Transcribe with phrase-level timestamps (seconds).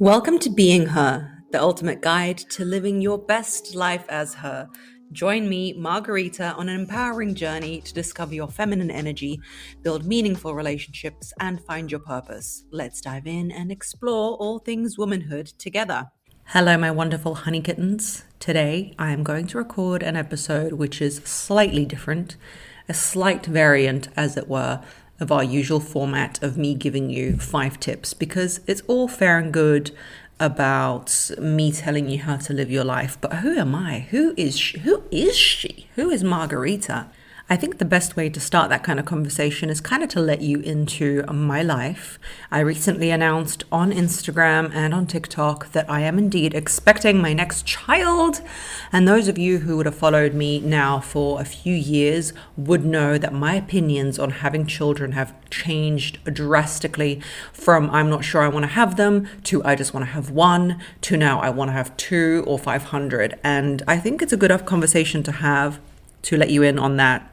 [0.00, 4.66] Welcome to Being Her, the ultimate guide to living your best life as her.
[5.12, 9.38] Join me, Margarita, on an empowering journey to discover your feminine energy,
[9.82, 12.64] build meaningful relationships, and find your purpose.
[12.72, 16.06] Let's dive in and explore all things womanhood together.
[16.46, 18.24] Hello, my wonderful honey kittens.
[18.38, 22.38] Today I am going to record an episode which is slightly different,
[22.88, 24.82] a slight variant, as it were,
[25.20, 29.52] of our usual format of me giving you five tips because it's all fair and
[29.52, 29.92] good
[30.40, 33.18] about me telling you how to live your life.
[33.20, 34.00] But who am I?
[34.10, 34.78] Who is she?
[34.80, 35.88] Who is she?
[35.96, 37.08] Who is Margarita?
[37.52, 40.20] I think the best way to start that kind of conversation is kind of to
[40.20, 42.16] let you into um, my life.
[42.48, 47.66] I recently announced on Instagram and on TikTok that I am indeed expecting my next
[47.66, 48.40] child.
[48.92, 52.84] And those of you who would have followed me now for a few years would
[52.84, 57.20] know that my opinions on having children have changed drastically
[57.52, 60.30] from I'm not sure I want to have them to I just want to have
[60.30, 63.40] one to now I want to have two or 500.
[63.42, 65.80] And I think it's a good enough conversation to have
[66.22, 67.26] to let you in on that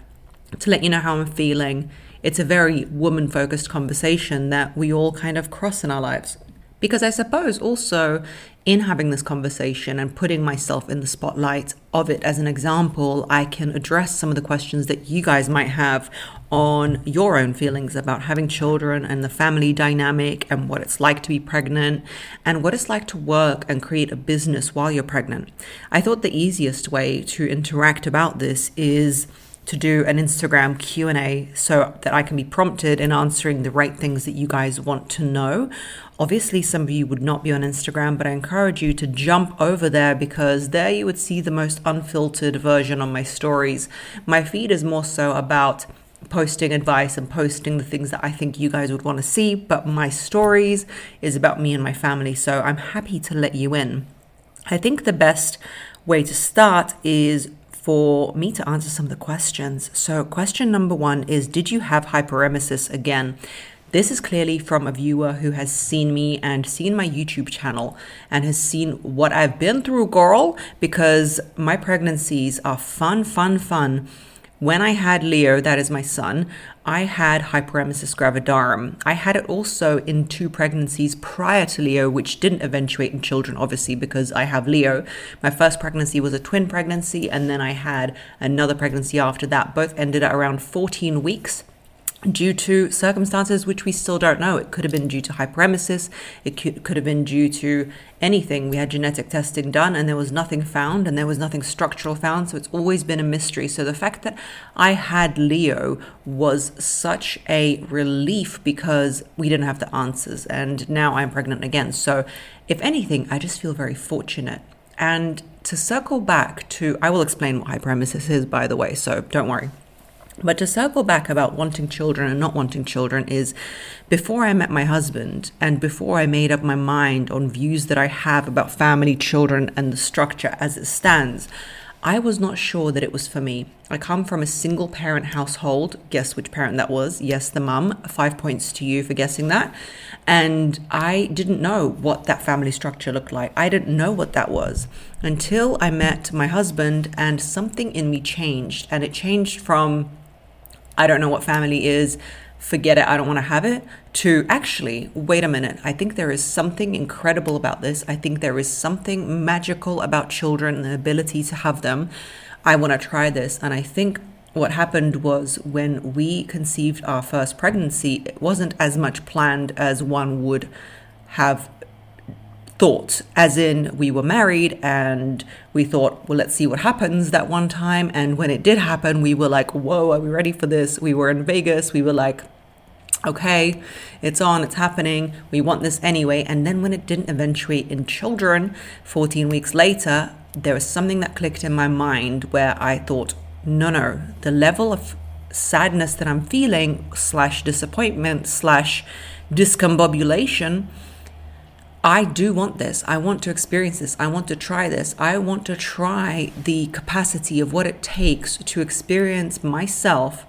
[0.59, 1.89] to let you know how I'm feeling.
[2.23, 6.37] It's a very woman focused conversation that we all kind of cross in our lives.
[6.79, 8.23] Because I suppose also
[8.63, 13.25] in having this conversation and putting myself in the spotlight of it as an example,
[13.29, 16.11] I can address some of the questions that you guys might have
[16.51, 21.23] on your own feelings about having children and the family dynamic and what it's like
[21.23, 22.03] to be pregnant
[22.45, 25.49] and what it's like to work and create a business while you're pregnant.
[25.91, 29.27] I thought the easiest way to interact about this is
[29.67, 33.95] to do an Instagram Q&A so that I can be prompted in answering the right
[33.95, 35.69] things that you guys want to know.
[36.17, 39.59] Obviously, some of you would not be on Instagram, but I encourage you to jump
[39.61, 43.89] over there because there you would see the most unfiltered version on my stories.
[44.25, 45.85] My feed is more so about
[46.29, 49.53] posting advice and posting the things that I think you guys would want to see,
[49.53, 50.85] but my stories
[51.21, 54.07] is about me and my family, so I'm happy to let you in.
[54.67, 55.57] I think the best
[56.05, 57.51] way to start is
[57.87, 59.89] for me to answer some of the questions.
[59.93, 63.37] So, question number one is Did you have hyperemesis again?
[63.91, 67.95] This is clearly from a viewer who has seen me and seen my YouTube channel
[68.29, 74.09] and has seen what I've been through, girl, because my pregnancies are fun, fun, fun.
[74.59, 76.49] When I had Leo, that is my son,
[76.89, 79.01] I had hyperemesis gravidarum.
[79.05, 83.57] I had it also in two pregnancies prior to Leo, which didn't eventuate in children,
[83.57, 85.05] obviously, because I have Leo.
[85.43, 89.75] My first pregnancy was a twin pregnancy, and then I had another pregnancy after that.
[89.75, 91.65] Both ended at around 14 weeks
[92.21, 94.57] due to circumstances which we still don't know.
[94.57, 96.09] It could have been due to hyperemesis,
[96.43, 98.69] it could, have been due to anything.
[98.69, 102.15] We had genetic testing done and there was nothing found and there was nothing structural
[102.15, 103.67] found, so it's always been a mystery.
[103.67, 104.37] So the fact that
[104.75, 111.15] I had Leo was such a relief because we didn't have the answers and now
[111.15, 111.91] I'm pregnant again.
[111.91, 112.25] So
[112.67, 114.61] if anything, I just feel very fortunate.
[114.97, 119.21] And to circle back to, I will explain what hyperemesis is, by the way, so
[119.21, 119.69] don't worry.
[120.43, 123.55] But to circle back about wanting children and not wanting children is
[124.07, 127.97] before I met my husband and before I made up my mind on views that
[127.97, 131.47] I have about family, children, and the structure as it stands,
[132.03, 133.65] I was not sure that it was for me.
[133.89, 135.97] I come from a single parent household.
[136.11, 137.19] Guess which parent that was?
[137.19, 137.99] Yes, the mum.
[138.07, 139.73] Five points to you for guessing that.
[140.27, 143.51] And I didn't know what that family structure looked like.
[143.57, 144.87] I didn't know what that was
[145.23, 148.87] until I met my husband and something in me changed.
[148.91, 150.11] And it changed from
[150.97, 152.17] I don't know what family is,
[152.57, 153.83] forget it, I don't want to have it,
[154.13, 158.03] to actually, wait a minute, I think there is something incredible about this.
[158.07, 162.09] I think there is something magical about children and the ability to have them.
[162.65, 163.59] I want to try this.
[163.61, 164.19] And I think
[164.53, 170.01] what happened was when we conceived our first pregnancy, it wasn't as much planned as
[170.01, 170.67] one would
[171.27, 171.69] have
[172.77, 175.43] thought, as in we were married and
[175.73, 178.11] we thought, well, let's see what happens that one time.
[178.13, 180.99] And when it did happen, we were like, whoa, are we ready for this?
[180.99, 181.93] We were in Vegas.
[181.93, 182.43] We were like,
[183.25, 183.81] okay,
[184.21, 186.43] it's on, it's happening, we want this anyway.
[186.43, 191.35] And then when it didn't eventuate in children, 14 weeks later, there was something that
[191.35, 193.33] clicked in my mind where I thought,
[193.65, 195.15] no, no, the level of
[195.51, 199.03] sadness that I'm feeling, slash disappointment, slash
[199.51, 200.87] discombobulation,
[202.07, 203.03] I do want this.
[203.05, 204.15] I want to experience this.
[204.17, 205.13] I want to try this.
[205.19, 210.45] I want to try the capacity of what it takes to experience myself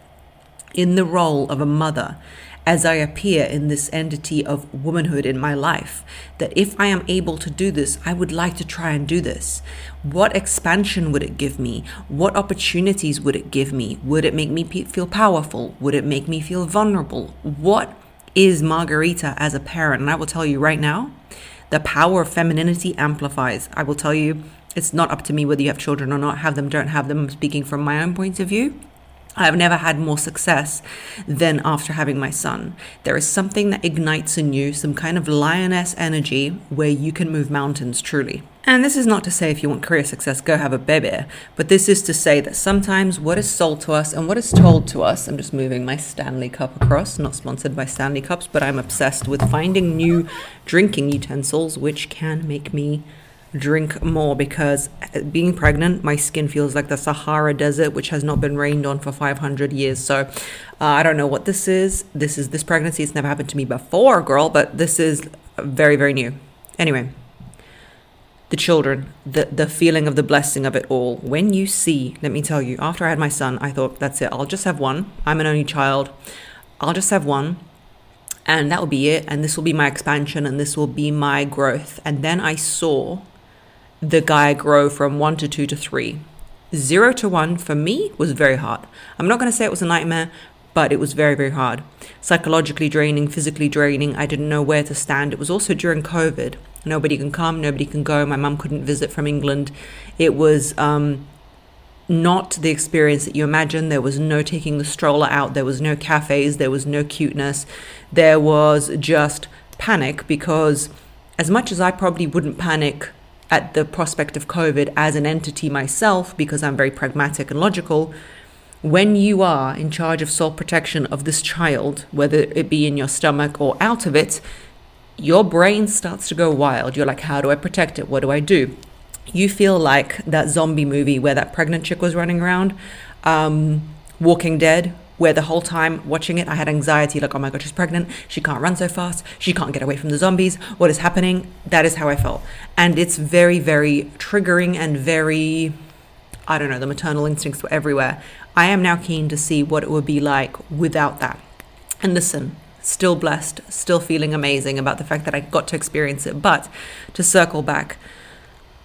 [0.73, 2.17] in the role of a mother
[2.65, 6.05] as I appear in this entity of womanhood in my life.
[6.39, 9.21] That if I am able to do this, I would like to try and do
[9.21, 9.61] this.
[10.05, 11.83] What expansion would it give me?
[12.07, 13.99] What opportunities would it give me?
[14.05, 15.75] Would it make me feel powerful?
[15.81, 17.35] Would it make me feel vulnerable?
[17.43, 17.97] What
[18.37, 20.03] is Margarita as a parent?
[20.03, 21.11] And I will tell you right now,
[21.71, 23.69] the power of femininity amplifies.
[23.75, 24.43] I will tell you,
[24.75, 27.09] it's not up to me whether you have children or not, have them, don't have
[27.09, 27.29] them.
[27.29, 28.81] Speaking from my own point of view.
[29.39, 30.83] I've never had more success
[31.27, 32.75] than after having my son.
[33.05, 37.31] There is something that ignites in you, some kind of lioness energy where you can
[37.31, 38.43] move mountains truly.
[38.65, 41.25] And this is not to say if you want career success, go have a baby,
[41.57, 44.53] but this is to say that sometimes what is sold to us and what is
[44.53, 48.47] told to us, I'm just moving my Stanley cup across, not sponsored by Stanley cups,
[48.47, 50.29] but I'm obsessed with finding new
[50.67, 53.03] drinking utensils which can make me
[53.57, 58.23] drink more because uh, being pregnant, my skin feels like the Sahara Desert, which has
[58.23, 59.99] not been rained on for 500 years.
[59.99, 60.21] So
[60.81, 62.05] uh, I don't know what this is.
[62.15, 63.03] This is this pregnancy.
[63.03, 65.29] It's never happened to me before, girl, but this is
[65.59, 66.35] very, very new.
[66.79, 67.11] Anyway,
[68.51, 71.17] the children, the the feeling of the blessing of it all.
[71.17, 74.23] When you see, let me tell you, after I had my son, I thought that's
[74.23, 74.29] it.
[74.33, 75.11] I'll just have one.
[75.27, 76.11] I'm an only child.
[76.81, 77.57] I'll just have one
[78.49, 81.11] and that will be it and this will be my expansion and this will be
[81.11, 83.21] my growth and then i saw
[84.01, 86.21] the guy grow from one to two to three.
[86.75, 88.81] Zero to one for me was very hard.
[89.19, 90.31] I'm not going to say it was a nightmare,
[90.75, 91.83] but it was very, very hard.
[92.21, 94.15] Psychologically draining, physically draining.
[94.17, 95.33] I didn't know where to stand.
[95.33, 96.55] It was also during COVID.
[96.85, 98.25] Nobody can come, nobody can go.
[98.25, 99.73] My mum couldn't visit from England.
[100.19, 101.27] It was um,
[102.09, 103.89] not the experience that you imagine.
[103.89, 107.67] There was no taking the stroller out, there was no cafes, there was no cuteness.
[108.13, 109.49] There was just
[109.79, 110.89] panic because,
[111.39, 113.11] as much as I probably wouldn't panic
[113.51, 118.13] at the prospect of COVID as an entity myself, because I'm very pragmatic and logical,
[118.83, 122.97] when you are in charge of sole protection of this child, whether it be in
[122.97, 124.41] your stomach or out of it,
[125.17, 126.97] your brain starts to go wild.
[126.97, 128.09] You're like, how do I protect it?
[128.09, 128.77] What do I do?
[129.33, 132.75] You feel like that zombie movie where that pregnant chick was running around,
[133.25, 133.83] um,
[134.21, 137.63] Walking Dead, where the whole time watching it, I had anxiety like, oh my God,
[137.63, 138.09] she's pregnant.
[138.29, 139.25] She can't run so fast.
[139.39, 140.57] She can't get away from the zombies.
[140.79, 141.53] What is happening?
[141.67, 142.43] That is how I felt.
[142.77, 145.73] And it's very, very triggering and very,
[146.47, 148.23] I don't know, the maternal instincts were everywhere.
[148.57, 151.39] I am now keen to see what it would be like without that.
[152.03, 156.27] And listen, still blessed, still feeling amazing about the fact that I got to experience
[156.27, 156.41] it.
[156.41, 156.69] But
[157.15, 157.97] to circle back,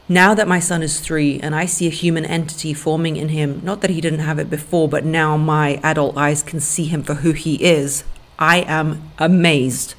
[0.09, 3.61] now that my son is three and I see a human entity forming in him,
[3.63, 7.03] not that he didn't have it before, but now my adult eyes can see him
[7.03, 8.03] for who he is,
[8.37, 9.95] I am amazed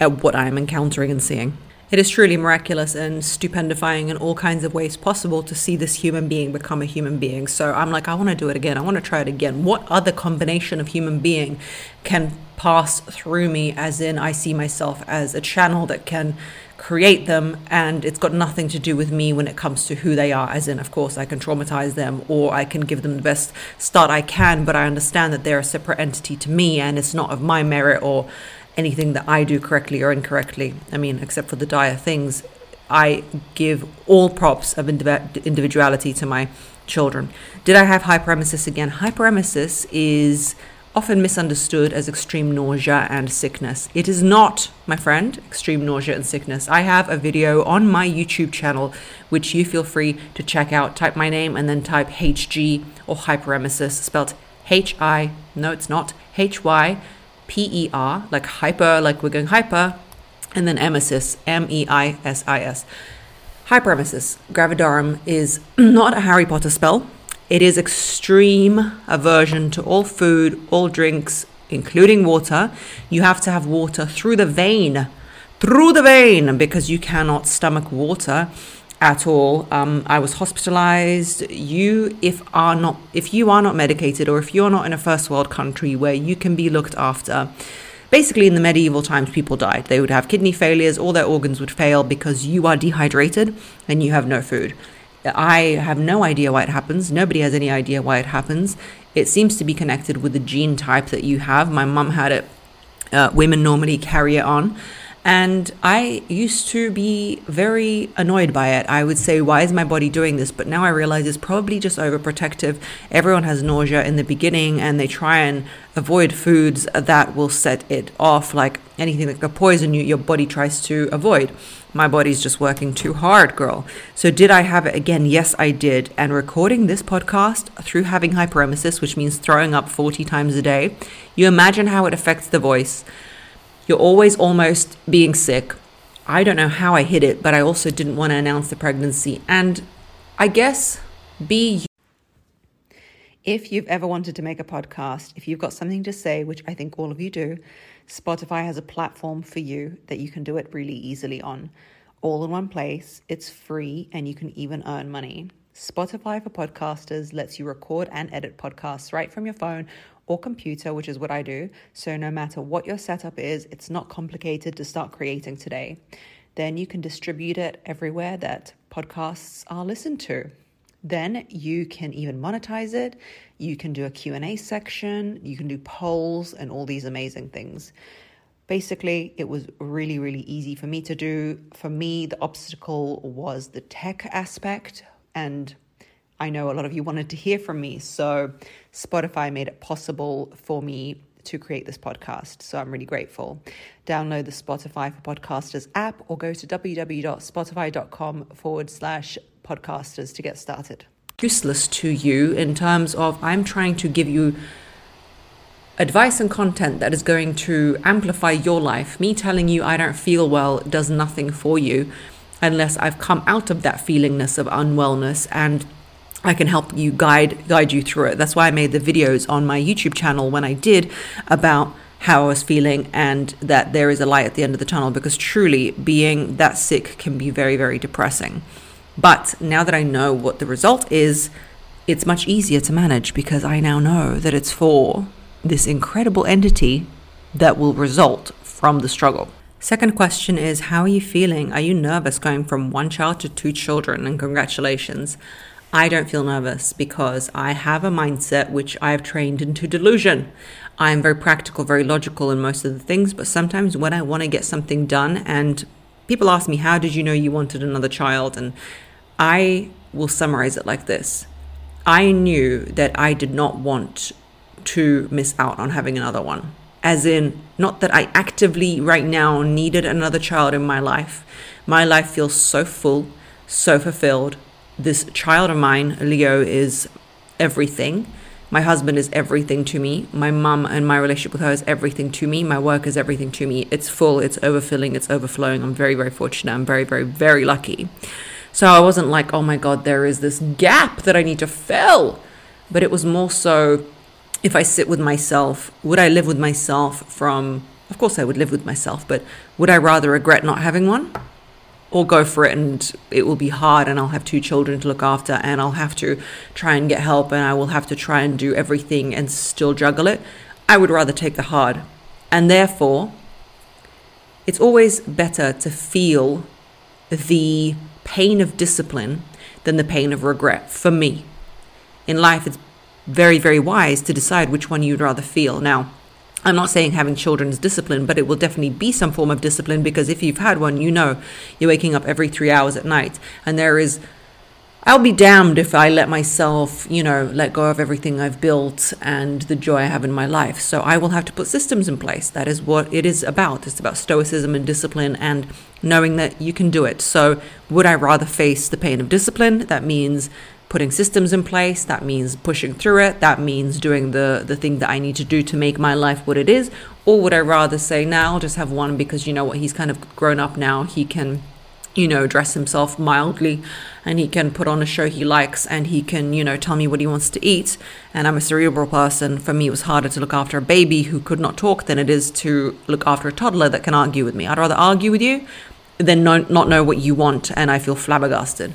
[0.00, 1.56] at what I am encountering and seeing.
[1.90, 5.96] It is truly miraculous and stupendifying in all kinds of ways possible to see this
[5.96, 7.46] human being become a human being.
[7.46, 8.76] So I'm like, I want to do it again.
[8.76, 9.62] I want to try it again.
[9.62, 11.60] What other combination of human being
[12.02, 16.36] can pass through me, as in, I see myself as a channel that can
[16.76, 20.14] create them and it's got nothing to do with me when it comes to who
[20.16, 23.16] they are as in of course i can traumatize them or i can give them
[23.16, 26.80] the best start i can but i understand that they're a separate entity to me
[26.80, 28.28] and it's not of my merit or
[28.76, 30.74] anything that i do correctly or incorrectly.
[30.92, 32.42] I mean except for the dire things
[32.90, 33.22] i
[33.54, 36.48] give all props of individuality to my
[36.86, 37.30] children.
[37.64, 38.90] Did i have hyperemesis again?
[38.90, 40.54] Hyperemesis is
[40.94, 43.88] often misunderstood as extreme nausea and sickness.
[43.94, 46.68] It is not, my friend, extreme nausea and sickness.
[46.68, 48.94] I have a video on my YouTube channel
[49.28, 50.94] which you feel free to check out.
[50.94, 54.34] Type my name and then type HG or hyperemesis, spelled
[54.70, 56.98] H I, no, it's not, H Y
[57.46, 59.98] P E R, like hyper, like we're going hyper,
[60.54, 62.86] and then emesis, M E I S I S.
[63.68, 67.06] Hyperemesis gravidarum is not a Harry Potter spell.
[67.54, 72.72] It is extreme aversion to all food, all drinks, including water.
[73.10, 75.06] You have to have water through the vein,
[75.60, 78.48] through the vein, because you cannot stomach water
[79.00, 79.68] at all.
[79.70, 81.48] Um, I was hospitalized.
[81.48, 84.98] You, if are not, if you are not medicated, or if you're not in a
[84.98, 87.48] first world country where you can be looked after,
[88.10, 89.84] basically in the medieval times, people died.
[89.84, 93.54] They would have kidney failures, all their organs would fail because you are dehydrated
[93.86, 94.74] and you have no food.
[95.24, 97.10] I have no idea why it happens.
[97.10, 98.76] Nobody has any idea why it happens.
[99.14, 101.70] It seems to be connected with the gene type that you have.
[101.70, 102.44] My mum had it.
[103.12, 104.76] Uh, women normally carry it on.
[105.26, 108.84] And I used to be very annoyed by it.
[108.90, 110.52] I would say, why is my body doing this?
[110.52, 112.76] But now I realize it's probably just overprotective.
[113.10, 115.64] Everyone has nausea in the beginning and they try and
[115.96, 120.44] avoid foods that will set it off, like anything that could poison you, your body
[120.44, 121.52] tries to avoid.
[121.94, 123.86] My body's just working too hard, girl.
[124.14, 125.24] So, did I have it again?
[125.24, 126.12] Yes, I did.
[126.18, 130.96] And recording this podcast through having hyperemesis, which means throwing up 40 times a day,
[131.34, 133.04] you imagine how it affects the voice
[133.86, 135.74] you're always almost being sick.
[136.26, 138.76] I don't know how I hid it, but I also didn't want to announce the
[138.76, 139.42] pregnancy.
[139.46, 139.82] And
[140.38, 141.00] I guess
[141.46, 141.86] be
[143.44, 146.64] if you've ever wanted to make a podcast, if you've got something to say, which
[146.66, 147.58] I think all of you do,
[148.08, 151.68] Spotify has a platform for you that you can do it really easily on.
[152.22, 155.50] All in one place, it's free, and you can even earn money.
[155.74, 159.88] Spotify for Podcasters lets you record and edit podcasts right from your phone
[160.26, 161.68] or computer, which is what I do.
[161.92, 165.98] So, no matter what your setup is, it's not complicated to start creating today.
[166.54, 170.50] Then you can distribute it everywhere that podcasts are listened to.
[171.02, 173.16] Then you can even monetize it.
[173.58, 177.92] You can do a Q&A section, you can do polls and all these amazing things.
[178.66, 181.60] Basically, it was really really easy for me to do.
[181.74, 185.04] For me, the obstacle was the tech aspect
[185.34, 185.74] and
[186.40, 187.98] I know a lot of you wanted to hear from me.
[187.98, 188.52] So
[188.92, 192.62] Spotify made it possible for me to create this podcast.
[192.62, 193.62] So I'm really grateful.
[194.06, 200.58] Download the Spotify for Podcasters app or go to www.spotify.com forward slash podcasters to get
[200.58, 201.06] started.
[201.40, 204.54] Useless to you in terms of I'm trying to give you
[205.98, 209.20] advice and content that is going to amplify your life.
[209.20, 212.10] Me telling you I don't feel well does nothing for you
[212.62, 215.84] unless I've come out of that feelingness of unwellness and
[216.44, 218.38] I can help you guide guide you through it.
[218.38, 221.10] That's why I made the videos on my YouTube channel when I did
[221.48, 224.78] about how I was feeling and that there is a light at the end of
[224.78, 228.62] the tunnel because truly being that sick can be very very depressing.
[229.16, 231.48] But now that I know what the result is,
[232.06, 235.26] it's much easier to manage because I now know that it's for
[235.64, 237.06] this incredible entity
[237.54, 239.48] that will result from the struggle.
[239.80, 241.72] Second question is How are you feeling?
[241.72, 244.26] Are you nervous going from one child to two children?
[244.26, 245.36] And congratulations.
[245.94, 250.50] I don't feel nervous because I have a mindset which I have trained into delusion.
[250.98, 254.20] I am very practical, very logical in most of the things, but sometimes when I
[254.20, 255.86] want to get something done and
[256.26, 258.56] people ask me, How did you know you wanted another child?
[258.56, 258.72] And
[259.38, 261.46] I will summarize it like this
[262.04, 264.32] I knew that I did not want
[264.86, 266.74] to miss out on having another one.
[267.04, 271.46] As in, not that I actively right now needed another child in my life.
[271.86, 273.28] My life feels so full,
[273.68, 274.56] so fulfilled,
[274.98, 277.08] this child of mine, Leo, is
[277.58, 278.26] everything.
[278.70, 280.26] My husband is everything to me.
[280.32, 282.64] My mum and my relationship with her is everything to me.
[282.64, 283.86] My work is everything to me.
[283.90, 285.82] It's full, it's overfilling, it's overflowing.
[285.82, 286.72] I'm very, very fortunate.
[286.72, 288.08] I'm very, very, very lucky.
[288.72, 291.66] So I wasn't like, oh my God, there is this gap that I need to
[291.66, 292.40] fill.
[292.90, 294.04] But it was more so
[294.64, 298.56] if I sit with myself, would I live with myself from, of course I would
[298.56, 299.44] live with myself, but
[299.76, 301.32] would I rather regret not having one?
[302.14, 305.08] Or go for it and it will be hard and I'll have two children to
[305.08, 306.40] look after and I'll have to
[306.72, 309.94] try and get help and I will have to try and do everything and still
[309.94, 310.40] juggle it.
[310.88, 312.02] I would rather take the hard.
[312.52, 313.32] And therefore,
[314.64, 316.62] it's always better to feel
[317.30, 319.42] the pain of discipline
[319.82, 321.44] than the pain of regret for me.
[322.28, 322.78] In life, it's
[323.26, 325.80] very, very wise to decide which one you'd rather feel.
[325.80, 326.12] Now,
[326.64, 329.60] I'm not saying having children is discipline, but it will definitely be some form of
[329.60, 331.40] discipline because if you've had one, you know
[331.78, 333.38] you're waking up every three hours at night.
[333.66, 334.18] And there is,
[335.02, 339.12] I'll be damned if I let myself, you know, let go of everything I've built
[339.20, 340.80] and the joy I have in my life.
[340.80, 342.48] So I will have to put systems in place.
[342.48, 343.86] That is what it is about.
[343.86, 345.66] It's about stoicism and discipline and
[346.02, 347.20] knowing that you can do it.
[347.20, 349.80] So would I rather face the pain of discipline?
[349.80, 350.48] That means
[350.94, 355.00] putting systems in place that means pushing through it that means doing the the thing
[355.00, 356.88] that i need to do to make my life what it is.
[357.24, 359.92] Or would i rather say now i'll just have one because you know what he's
[359.92, 361.64] kind of grown up now he can
[362.14, 363.82] you know dress himself mildly
[364.24, 366.94] and he can put on a show he likes and he can you know tell
[366.94, 367.98] me what he wants to eat.
[368.32, 371.24] And i'm a cerebral person for me it was harder to look after a baby
[371.24, 374.44] who could not talk than it is to look after a toddler that can argue
[374.44, 374.68] with me.
[374.68, 375.66] I'd rather argue with you
[376.18, 378.92] than not, not know what you want and I feel flabbergasted.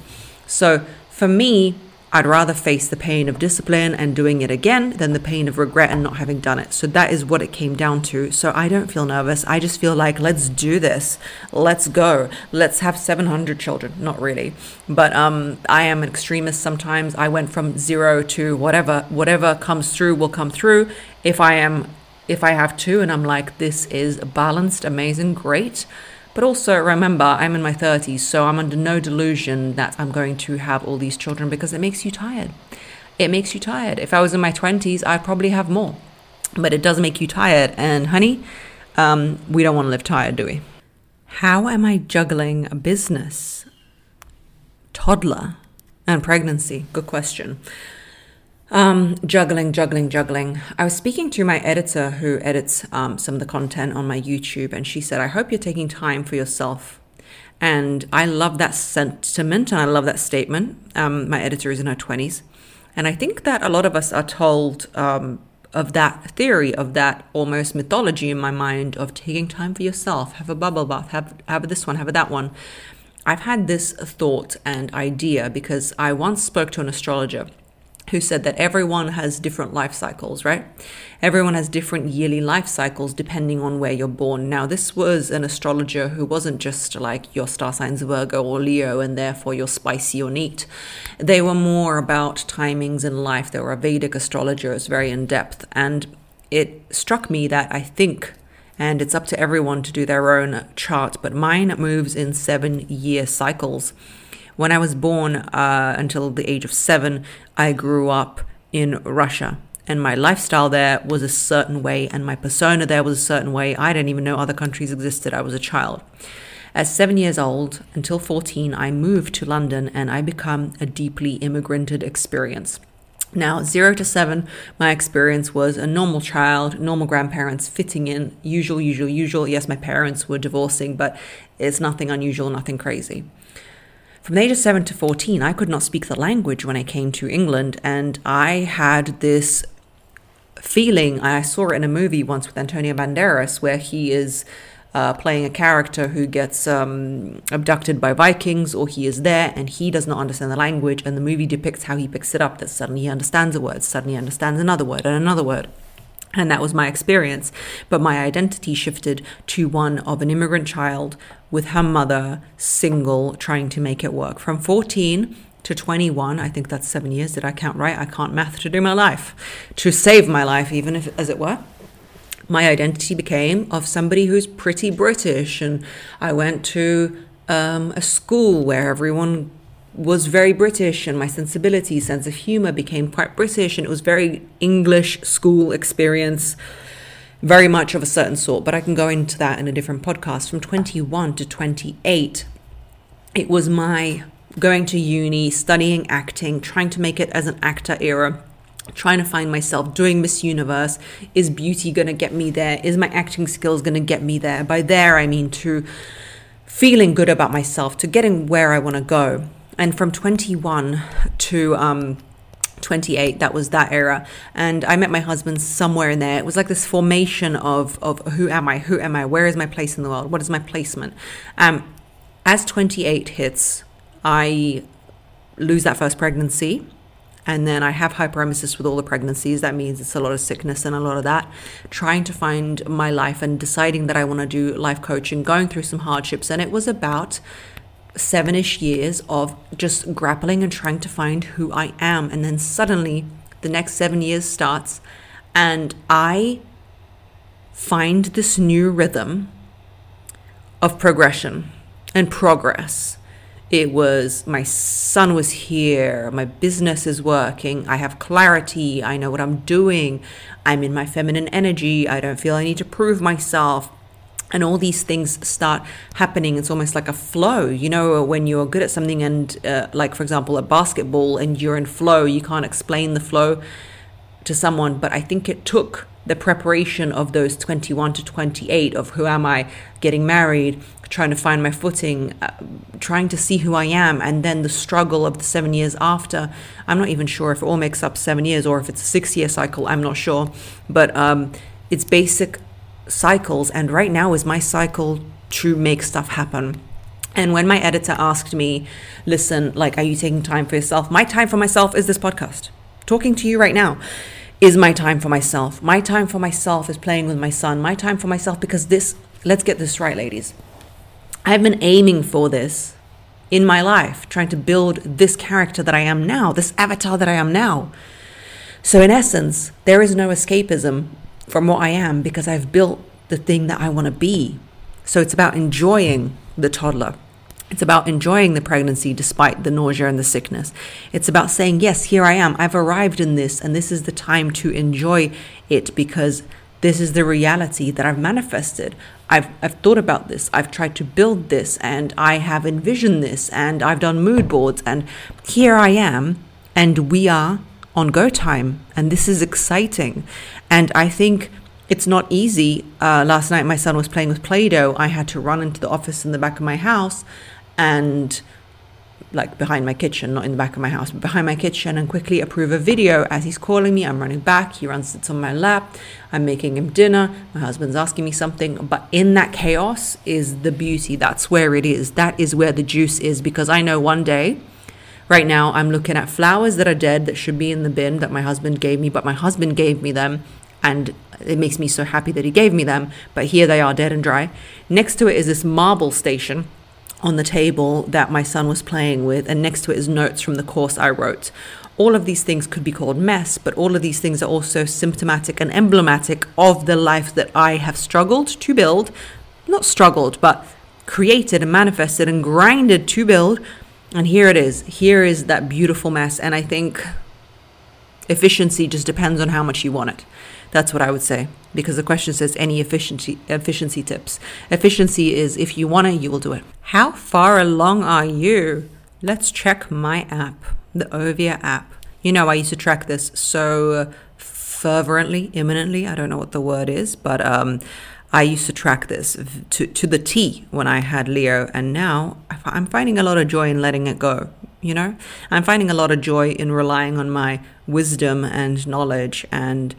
[0.47, 1.75] So for me,
[2.11, 5.59] I'd rather face the pain of discipline and doing it again than the pain of
[5.59, 6.73] regret and not having done it.
[6.73, 8.31] So that is what it came down to.
[8.31, 9.45] So I don't feel nervous.
[9.45, 11.19] I just feel like, let's do this.
[11.51, 12.29] Let's go.
[12.51, 13.93] Let's have 700 children.
[13.99, 14.53] Not really.
[14.87, 17.13] But um, I am an extremist sometimes.
[17.13, 20.89] I went from zero to whatever, whatever comes through will come through.
[21.23, 21.87] If I am,
[22.27, 25.85] if I have two and I'm like, this is balanced, amazing, great
[26.33, 30.37] but also remember, I'm in my 30s, so I'm under no delusion that I'm going
[30.37, 32.51] to have all these children because it makes you tired.
[33.17, 33.99] It makes you tired.
[33.99, 35.95] If I was in my 20s, I'd probably have more.
[36.55, 37.73] But it does make you tired.
[37.77, 38.43] And honey,
[38.95, 40.61] um, we don't want to live tired, do we?
[41.25, 43.65] How am I juggling a business,
[44.93, 45.55] toddler,
[46.07, 46.85] and pregnancy?
[46.91, 47.59] Good question.
[48.71, 50.61] Um, juggling, juggling, juggling.
[50.77, 54.21] I was speaking to my editor who edits um, some of the content on my
[54.21, 56.99] YouTube, and she said, I hope you're taking time for yourself.
[57.59, 60.77] And I love that sentiment and I love that statement.
[60.95, 62.41] Um, my editor is in her 20s.
[62.95, 65.39] And I think that a lot of us are told um,
[65.73, 70.33] of that theory, of that almost mythology in my mind of taking time for yourself,
[70.33, 72.51] have a bubble bath, have, have this one, have that one.
[73.25, 77.47] I've had this thought and idea because I once spoke to an astrologer
[78.11, 80.65] who said that everyone has different life cycles, right?
[81.21, 84.49] Everyone has different yearly life cycles depending on where you're born.
[84.49, 88.99] Now, this was an astrologer who wasn't just like your star signs Virgo or Leo
[88.99, 90.65] and therefore you're spicy or neat.
[91.17, 93.51] They were more about timings in life.
[93.51, 95.65] They were a Vedic astrologer, it's very in depth.
[95.73, 96.07] And
[96.49, 98.33] it struck me that I think
[98.79, 102.87] and it's up to everyone to do their own chart, but mine moves in seven
[102.87, 103.91] year cycles.
[104.59, 107.23] When I was born uh, until the age of seven,
[107.55, 108.41] I grew up
[108.73, 109.57] in Russia.
[109.87, 113.53] And my lifestyle there was a certain way, and my persona there was a certain
[113.53, 113.73] way.
[113.77, 115.33] I didn't even know other countries existed.
[115.33, 116.03] I was a child.
[116.75, 121.35] At seven years old, until 14, I moved to London and I become a deeply
[121.35, 122.81] immigrated experience.
[123.33, 124.45] Now, zero to seven,
[124.77, 129.47] my experience was a normal child, normal grandparents fitting in, usual, usual, usual.
[129.47, 131.17] Yes, my parents were divorcing, but
[131.59, 133.23] it's nothing unusual, nothing crazy.
[134.21, 136.83] From the age of 7 to 14, I could not speak the language when I
[136.83, 139.63] came to England, and I had this
[140.57, 141.19] feeling.
[141.21, 144.45] I saw it in a movie once with Antonio Banderas, where he is
[144.93, 149.69] uh, playing a character who gets um, abducted by Vikings, or he is there and
[149.69, 152.57] he does not understand the language, and the movie depicts how he picks it up.
[152.57, 155.69] That suddenly he understands a word, suddenly he understands another word, and another word.
[156.33, 157.51] And that was my experience.
[157.89, 161.17] But my identity shifted to one of an immigrant child
[161.51, 164.39] with her mother, single, trying to make it work.
[164.39, 167.33] From 14 to 21, I think that's seven years.
[167.33, 167.97] Did I count right?
[167.97, 169.35] I can't math to do my life,
[169.77, 171.59] to save my life, even if, as it were.
[172.47, 175.61] My identity became of somebody who's pretty British.
[175.61, 175.83] And
[176.21, 179.51] I went to um, a school where everyone
[179.93, 184.01] was very British and my sensibility, sense of humor became quite British and it was
[184.01, 186.55] very English school experience,
[187.41, 188.63] very much of a certain sort.
[188.63, 190.49] But I can go into that in a different podcast.
[190.49, 192.45] From 21 to 28,
[193.35, 194.23] it was my
[194.57, 198.43] going to uni, studying acting, trying to make it as an actor era.
[198.95, 200.97] Trying to find myself doing Miss Universe.
[201.35, 202.81] Is beauty going to get me there?
[202.83, 204.63] Is my acting skills going to get me there?
[204.63, 205.85] By there, I mean to
[206.65, 209.47] feeling good about myself, to getting where I want to go
[209.79, 211.01] and from 21
[211.37, 212.17] to um,
[212.81, 214.27] 28 that was that era.
[214.53, 216.37] And i met my husband somewhere in there.
[216.37, 218.77] It was like this formation of of who am i?
[218.77, 219.25] Who am i?
[219.25, 220.31] Where is my place in the world?
[220.31, 221.13] What is my placement?
[221.57, 221.95] Um
[222.45, 223.83] as 28 hits
[224.23, 224.83] i
[225.57, 226.85] lose that first pregnancy.
[227.47, 229.61] And then I have hyperemesis with all the pregnancies.
[229.61, 231.51] That means it's a lot of sickness and a lot of that.
[231.89, 235.67] Trying to find my life and deciding that I want to do life coaching, going
[235.67, 236.51] through some hardships.
[236.51, 237.39] And it was about
[238.19, 242.29] seven ish years of just grappling and trying to find who I am.
[242.31, 243.25] And then suddenly
[243.61, 245.01] the next seven years starts,
[245.53, 246.61] and I
[247.73, 249.49] find this new rhythm
[250.81, 251.71] of progression
[252.15, 253.17] and progress.
[253.69, 259.29] It was my son was here, my business is working, I have clarity, I know
[259.29, 260.23] what I'm doing,
[260.65, 263.91] I'm in my feminine energy, I don't feel I need to prove myself
[264.51, 265.83] and all these things start
[266.15, 266.57] happening.
[266.57, 270.15] It's almost like a flow you know when you're good at something and uh, like
[270.15, 273.61] for example a basketball and you're in flow you can't explain the flow
[274.43, 274.97] to someone.
[274.97, 279.45] But i think it took the preparation of those 21 to 28 of who am
[279.45, 279.67] i
[279.99, 282.51] getting married trying to find my footing uh,
[282.99, 286.51] trying to see who i am and then the struggle of the seven years after.
[286.87, 289.05] I'm not even sure if it all makes up seven years or if it's a
[289.05, 289.87] six year cycle.
[289.87, 290.51] I'm not sure.
[290.89, 291.51] But um,
[291.89, 292.59] it's basic
[293.09, 295.19] cycles and right now is my cycle
[295.49, 296.79] to make stuff happen
[297.35, 298.87] And when my editor asked me,
[299.25, 301.11] listen, like, are you taking time for yourself?
[301.11, 302.69] My time for myself is this podcast.
[303.05, 303.97] Talking to you right now
[304.59, 305.81] is my time for myself.
[305.81, 307.81] My time for myself is playing with my son.
[307.81, 310.53] My time for myself because this, let's get this right, ladies.
[311.45, 312.95] I've been aiming for this
[313.49, 317.27] in my life, trying to build this character that I am now, this avatar that
[317.27, 317.91] I am now.
[318.83, 321.07] So, in essence, there is no escapism
[321.49, 324.59] from what I am because I've built the thing that I want to be.
[325.05, 327.15] So, it's about enjoying the toddler.
[327.71, 330.73] It's about enjoying the pregnancy despite the nausea and the sickness.
[331.13, 332.55] It's about saying, Yes, here I am.
[332.57, 335.31] I've arrived in this, and this is the time to enjoy
[335.69, 336.43] it because
[336.81, 338.95] this is the reality that I've manifested.
[339.29, 343.49] I've, I've thought about this, I've tried to build this, and I have envisioned this,
[343.49, 345.05] and I've done mood boards, and
[345.47, 346.43] here I am,
[346.75, 347.59] and we are
[347.95, 350.23] on go time, and this is exciting.
[350.69, 351.49] And I think
[351.89, 352.85] it's not easy.
[353.01, 354.95] Uh, last night, my son was playing with Play Doh.
[354.97, 357.25] I had to run into the office in the back of my house
[357.77, 358.41] and
[359.31, 361.97] like behind my kitchen, not in the back of my house, but behind my kitchen
[361.97, 364.05] and quickly approve a video as he's calling me.
[364.05, 364.75] I'm running back.
[364.75, 365.95] He runs, sits on my lap.
[366.31, 367.33] I'm making him dinner.
[367.53, 368.75] My husband's asking me something.
[368.87, 371.15] But in that chaos is the beauty.
[371.15, 372.11] That's where it is.
[372.11, 374.59] That is where the juice is because I know one day,
[375.29, 378.19] right now, I'm looking at flowers that are dead that should be in the bin
[378.19, 380.43] that my husband gave me, but my husband gave me them.
[380.83, 383.11] And it makes me so happy that he gave me them.
[383.33, 384.49] But here they are, dead and dry.
[384.89, 386.67] Next to it is this marble station
[387.21, 390.41] on the table that my son was playing with, and next to it is notes
[390.41, 391.51] from the course I wrote.
[391.97, 394.85] All of these things could be called mess, but all of these things are also
[394.85, 399.11] symptomatic and emblematic of the life that I have struggled to build.
[399.67, 400.65] Not struggled, but
[401.05, 403.59] created and manifested and grinded to build.
[404.13, 404.81] And here it is.
[404.81, 406.39] Here is that beautiful mess.
[406.39, 407.05] And I think
[408.27, 410.25] efficiency just depends on how much you want it.
[410.71, 414.39] That's what I would say because the question says any efficiency efficiency tips.
[414.69, 416.63] Efficiency is if you want it, you will do it.
[416.81, 418.89] How far along are you?
[419.21, 421.93] Let's check my app, the Ovia app.
[422.21, 426.07] You know, I used to track this so fervently, imminently.
[426.07, 427.79] I don't know what the word is, but um,
[428.31, 429.35] I used to track this
[429.71, 433.47] to, to the T when I had Leo, and now I'm finding a lot of
[433.47, 434.49] joy in letting it go.
[434.81, 435.15] You know,
[435.49, 439.95] I'm finding a lot of joy in relying on my wisdom and knowledge and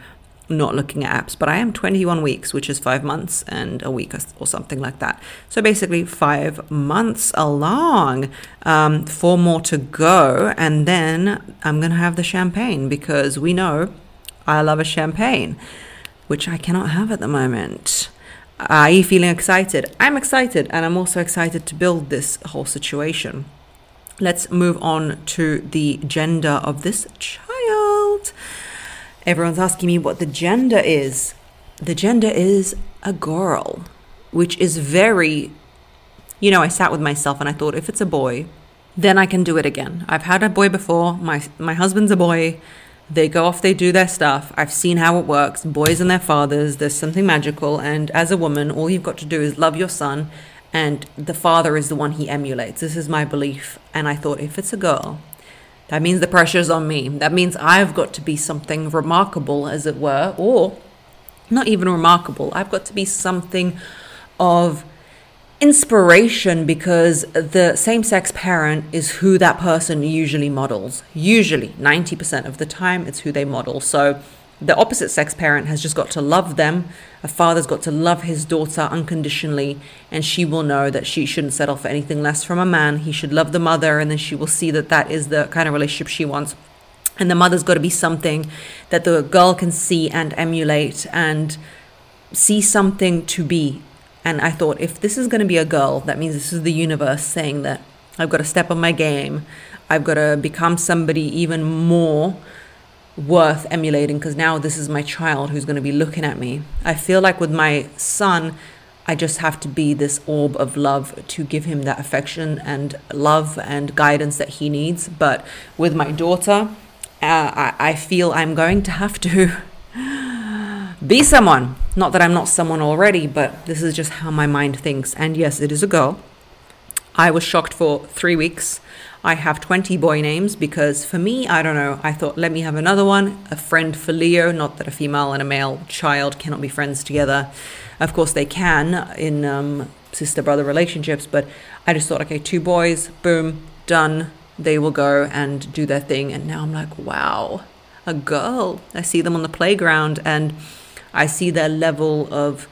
[0.49, 3.91] not looking at apps, but I am 21 weeks, which is five months and a
[3.91, 5.23] week or something like that.
[5.49, 8.31] So basically, five months along,
[8.63, 13.93] um, four more to go, and then I'm gonna have the champagne because we know
[14.47, 15.57] I love a champagne,
[16.27, 18.09] which I cannot have at the moment.
[18.69, 19.97] Are you feeling excited?
[19.99, 23.47] I'm excited, and I'm also excited to build this whole situation.
[24.21, 28.33] Let's move on to the gender of this child.
[29.25, 31.35] Everyone's asking me what the gender is.
[31.77, 33.85] The gender is a girl,
[34.31, 35.51] which is very,
[36.39, 38.45] you know, I sat with myself and I thought if it's a boy,
[38.95, 40.05] then I can do it again.
[40.07, 41.15] I've had a boy before.
[41.15, 42.61] My my husband's a boy.
[43.11, 44.53] They go off, they do their stuff.
[44.57, 45.65] I've seen how it works.
[45.65, 47.81] Boys and their fathers, there's something magical.
[47.81, 50.31] And as a woman, all you've got to do is love your son,
[50.73, 52.81] and the father is the one he emulates.
[52.81, 53.81] This is my belief.
[53.93, 55.21] And I thought, if it's a girl,
[55.89, 57.09] that means the pressure's on me.
[57.09, 60.79] That means I've got to be something remarkable, as it were, or
[61.51, 62.53] not even remarkable.
[62.55, 63.77] I've got to be something
[64.39, 64.85] of
[65.61, 71.03] inspiration because the same sex parent is who that person usually models.
[71.13, 73.81] Usually, 90% of the time, it's who they model.
[73.81, 74.23] So
[74.61, 76.89] the opposite sex parent has just got to love them.
[77.23, 79.79] A father's got to love his daughter unconditionally,
[80.11, 82.99] and she will know that she shouldn't settle for anything less from a man.
[82.99, 85.69] He should love the mother, and then she will see that that is the kind
[85.69, 86.57] of relationship she wants.
[87.19, 88.51] And the mother's got to be something
[88.89, 91.59] that the girl can see and emulate and
[92.33, 93.83] see something to be.
[94.25, 96.63] And I thought, if this is going to be a girl, that means this is
[96.63, 97.83] the universe saying that
[98.19, 99.47] I've got to step on my game.
[99.89, 102.37] I've got to become somebody even more
[103.17, 106.63] worth emulating because now this is my child who's going to be looking at me.
[106.85, 108.55] I feel like with my son,
[109.07, 112.95] I just have to be this orb of love to give him that affection and
[113.13, 115.09] love and guidance that he needs.
[115.09, 115.45] But
[115.77, 116.69] with my daughter,
[117.23, 119.63] uh, I, I feel I'm going to have to
[121.07, 121.77] be someone.
[121.97, 125.15] Not that I'm not someone already, but this is just how my mind thinks.
[125.15, 126.21] And yes, it is a girl.
[127.15, 128.81] I was shocked for three weeks
[129.23, 132.63] I have 20 boy names because for me, I don't know, I thought, let me
[132.63, 134.51] have another one, a friend for Leo.
[134.51, 137.51] Not that a female and a male child cannot be friends together.
[137.99, 141.47] Of course, they can in um, sister brother relationships, but
[141.87, 144.31] I just thought, okay, two boys, boom, done.
[144.59, 146.33] They will go and do their thing.
[146.33, 147.65] And now I'm like, wow,
[148.07, 148.81] a girl.
[148.95, 150.55] I see them on the playground and
[151.13, 152.69] I see their level of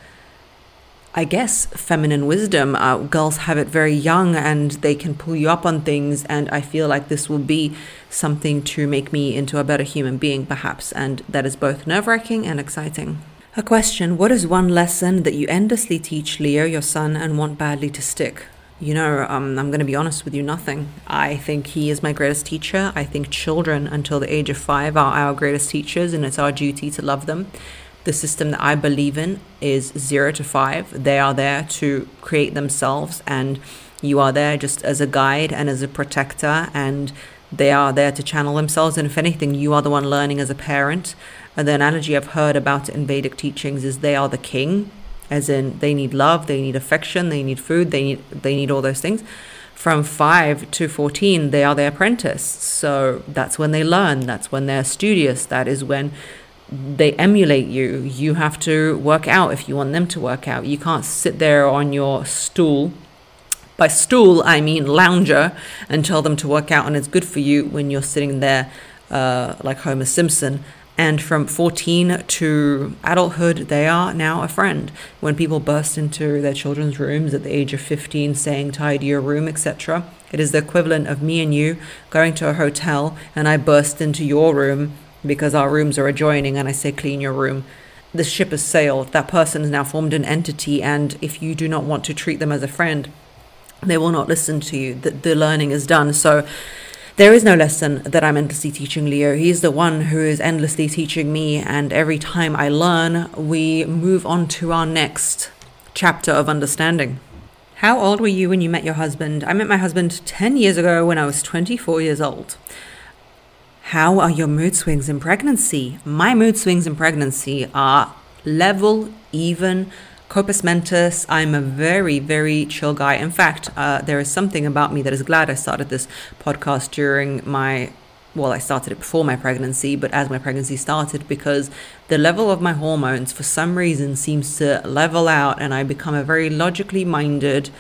[1.14, 2.77] I guess, feminine wisdom.
[2.77, 6.24] Uh, girls have it very young and they can pull you up on things.
[6.27, 7.74] And I feel like this will be
[8.09, 10.92] something to make me into a better human being, perhaps.
[10.92, 13.18] And that is both nerve wracking and exciting.
[13.57, 17.59] A question What is one lesson that you endlessly teach Leo, your son, and want
[17.59, 18.46] badly to stick?
[18.79, 20.92] You know, um, I'm going to be honest with you, nothing.
[21.09, 22.92] I think he is my greatest teacher.
[22.94, 26.53] I think children until the age of five are our greatest teachers, and it's our
[26.53, 27.51] duty to love them.
[28.04, 31.04] The system that I believe in is zero to five.
[31.04, 33.61] They are there to create themselves, and
[34.00, 37.12] you are there just as a guide and as a protector, and
[37.50, 38.96] they are there to channel themselves.
[38.96, 41.14] And if anything, you are the one learning as a parent.
[41.56, 44.90] And the analogy I've heard about in Vedic teachings is they are the king
[45.30, 48.70] as in they need love, they need affection, they need food, they need they need
[48.70, 49.22] all those things.
[49.74, 52.42] From 5 to 14, they are the apprentice.
[52.42, 56.12] So that's when they learn, that's when they're studious, that is when
[56.70, 57.98] they emulate you.
[58.00, 60.66] You have to work out if you want them to work out.
[60.66, 62.92] You can't sit there on your stool.
[63.76, 65.57] By stool, I mean lounger
[65.88, 68.70] and tell them to work out, and it's good for you when you're sitting there
[69.11, 70.64] uh, like Homer Simpson
[70.98, 74.90] and from 14 to adulthood, they are now a friend.
[75.20, 79.20] When people burst into their children's rooms at the age of 15 saying, tidy your
[79.20, 81.76] room, etc., it is the equivalent of me and you
[82.11, 86.57] going to a hotel and I burst into your room because our rooms are adjoining
[86.57, 87.64] and I say, clean your room.
[88.14, 89.12] The ship has sailed.
[89.12, 92.38] That person has now formed an entity, and if you do not want to treat
[92.38, 93.11] them as a friend,
[93.83, 94.94] they will not listen to you.
[94.94, 96.14] The, the learning is done.
[96.14, 96.46] So,
[97.16, 99.35] there is no lesson that I'm endlessly teaching Leo.
[99.35, 104.24] He's the one who is endlessly teaching me, and every time I learn, we move
[104.24, 105.50] on to our next
[105.94, 107.18] chapter of understanding.
[107.76, 109.42] How old were you when you met your husband?
[109.42, 112.57] I met my husband 10 years ago when I was 24 years old.
[113.92, 115.98] How are your mood swings in pregnancy?
[116.05, 119.90] My mood swings in pregnancy are level, even,
[120.29, 123.14] Corpus mentis, I'm a very, very chill guy.
[123.14, 126.07] In fact, uh, there is something about me that is glad I started this
[126.38, 127.90] podcast during my,
[128.35, 131.70] well, I started it before my pregnancy, but as my pregnancy started, because
[132.09, 136.14] the level of my hormones for some reason seems to level out and I become
[136.14, 137.70] a very logically minded,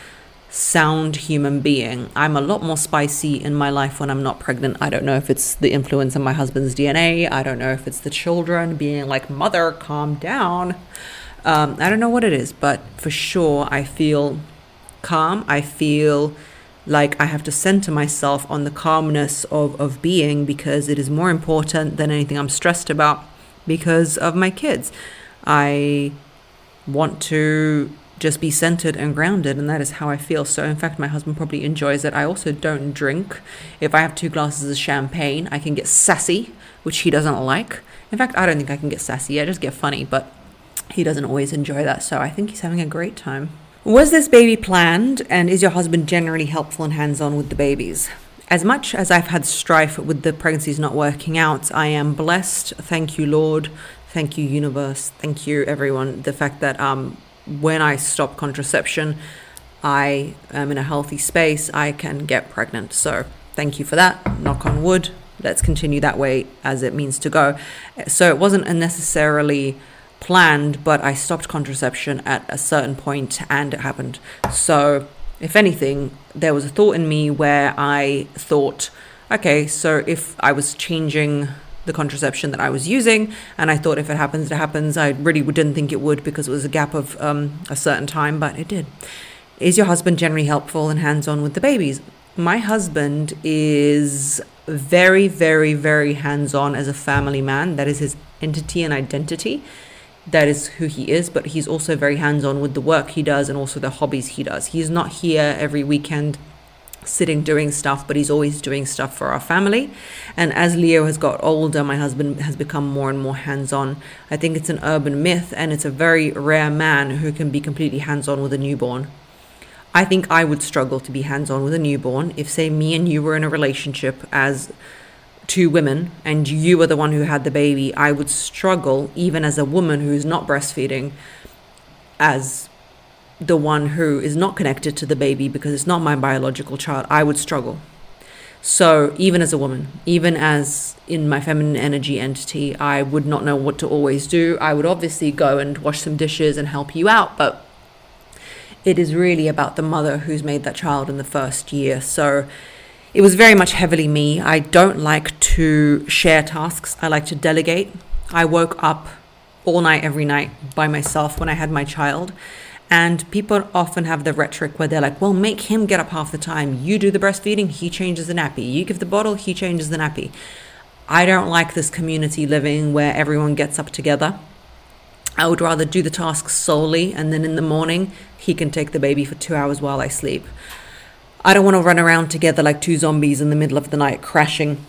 [0.50, 2.08] sound human being.
[2.16, 4.78] I'm a lot more spicy in my life when I'm not pregnant.
[4.80, 7.30] I don't know if it's the influence of my husband's DNA.
[7.30, 10.74] I don't know if it's the children being like, Mother, calm down.
[11.44, 14.40] Um, I don't know what it is, but for sure I feel
[15.02, 15.44] calm.
[15.46, 16.34] I feel
[16.86, 21.10] like I have to center myself on the calmness of, of being because it is
[21.10, 23.24] more important than anything I'm stressed about
[23.66, 24.90] because of my kids.
[25.44, 26.12] I
[26.86, 30.44] want to just be centered and grounded, and that is how I feel.
[30.44, 32.14] So, in fact, my husband probably enjoys it.
[32.14, 33.40] I also don't drink.
[33.80, 36.52] If I have two glasses of champagne, I can get sassy,
[36.82, 37.80] which he doesn't like.
[38.10, 40.32] In fact, I don't think I can get sassy, I just get funny, but
[40.90, 43.50] he doesn't always enjoy that, so I think he's having a great time.
[43.84, 47.54] Was this baby planned, and is your husband generally helpful and hands on with the
[47.54, 48.08] babies?
[48.48, 52.74] As much as I've had strife with the pregnancies not working out, I am blessed.
[52.76, 53.70] Thank you, Lord.
[54.08, 55.10] Thank you, universe.
[55.18, 56.22] Thank you, everyone.
[56.22, 57.18] The fact that um,
[57.60, 59.16] when I stop contraception,
[59.82, 62.92] I am in a healthy space, I can get pregnant.
[62.92, 64.40] So, thank you for that.
[64.40, 65.10] Knock on wood.
[65.40, 67.56] Let's continue that way as it means to go.
[68.06, 69.76] So, it wasn't necessarily
[70.20, 74.18] planned, but I stopped contraception at a certain point and it happened.
[74.50, 75.06] So,
[75.40, 78.90] if anything, there was a thought in me where I thought,
[79.30, 81.48] okay, so if I was changing
[81.88, 84.96] the contraception that I was using, and I thought if it happens, it happens.
[84.96, 88.06] I really didn't think it would because it was a gap of um, a certain
[88.06, 88.86] time, but it did.
[89.58, 92.00] Is your husband generally helpful and hands on with the babies?
[92.36, 97.74] My husband is very, very, very hands on as a family man.
[97.74, 99.64] That is his entity and identity
[100.30, 103.22] that is who he is, but he's also very hands on with the work he
[103.22, 104.66] does and also the hobbies he does.
[104.66, 106.36] He's not here every weekend
[107.08, 109.90] sitting doing stuff, but he's always doing stuff for our family.
[110.36, 113.96] And as Leo has got older, my husband has become more and more hands on.
[114.30, 117.60] I think it's an urban myth, and it's a very rare man who can be
[117.60, 119.08] completely hands on with a newborn.
[119.94, 122.94] I think I would struggle to be hands on with a newborn if, say, me
[122.94, 124.72] and you were in a relationship as
[125.46, 129.44] two women and you were the one who had the baby, I would struggle, even
[129.44, 131.12] as a woman who's not breastfeeding,
[132.20, 132.68] as
[133.40, 137.06] the one who is not connected to the baby because it's not my biological child,
[137.08, 137.78] I would struggle.
[138.60, 143.44] So, even as a woman, even as in my feminine energy entity, I would not
[143.44, 144.58] know what to always do.
[144.60, 147.64] I would obviously go and wash some dishes and help you out, but
[148.84, 152.00] it is really about the mother who's made that child in the first year.
[152.00, 152.48] So,
[153.14, 154.40] it was very much heavily me.
[154.40, 157.92] I don't like to share tasks, I like to delegate.
[158.30, 159.06] I woke up
[159.64, 162.32] all night, every night by myself when I had my child.
[162.90, 166.32] And people often have the rhetoric where they're like, well, make him get up half
[166.32, 166.82] the time.
[166.82, 168.72] You do the breastfeeding, he changes the nappy.
[168.72, 170.30] You give the bottle, he changes the nappy.
[171.08, 174.38] I don't like this community living where everyone gets up together.
[175.36, 178.92] I would rather do the task solely and then in the morning he can take
[178.92, 180.44] the baby for two hours while I sleep.
[181.44, 183.96] I don't want to run around together like two zombies in the middle of the
[183.96, 184.84] night, crashing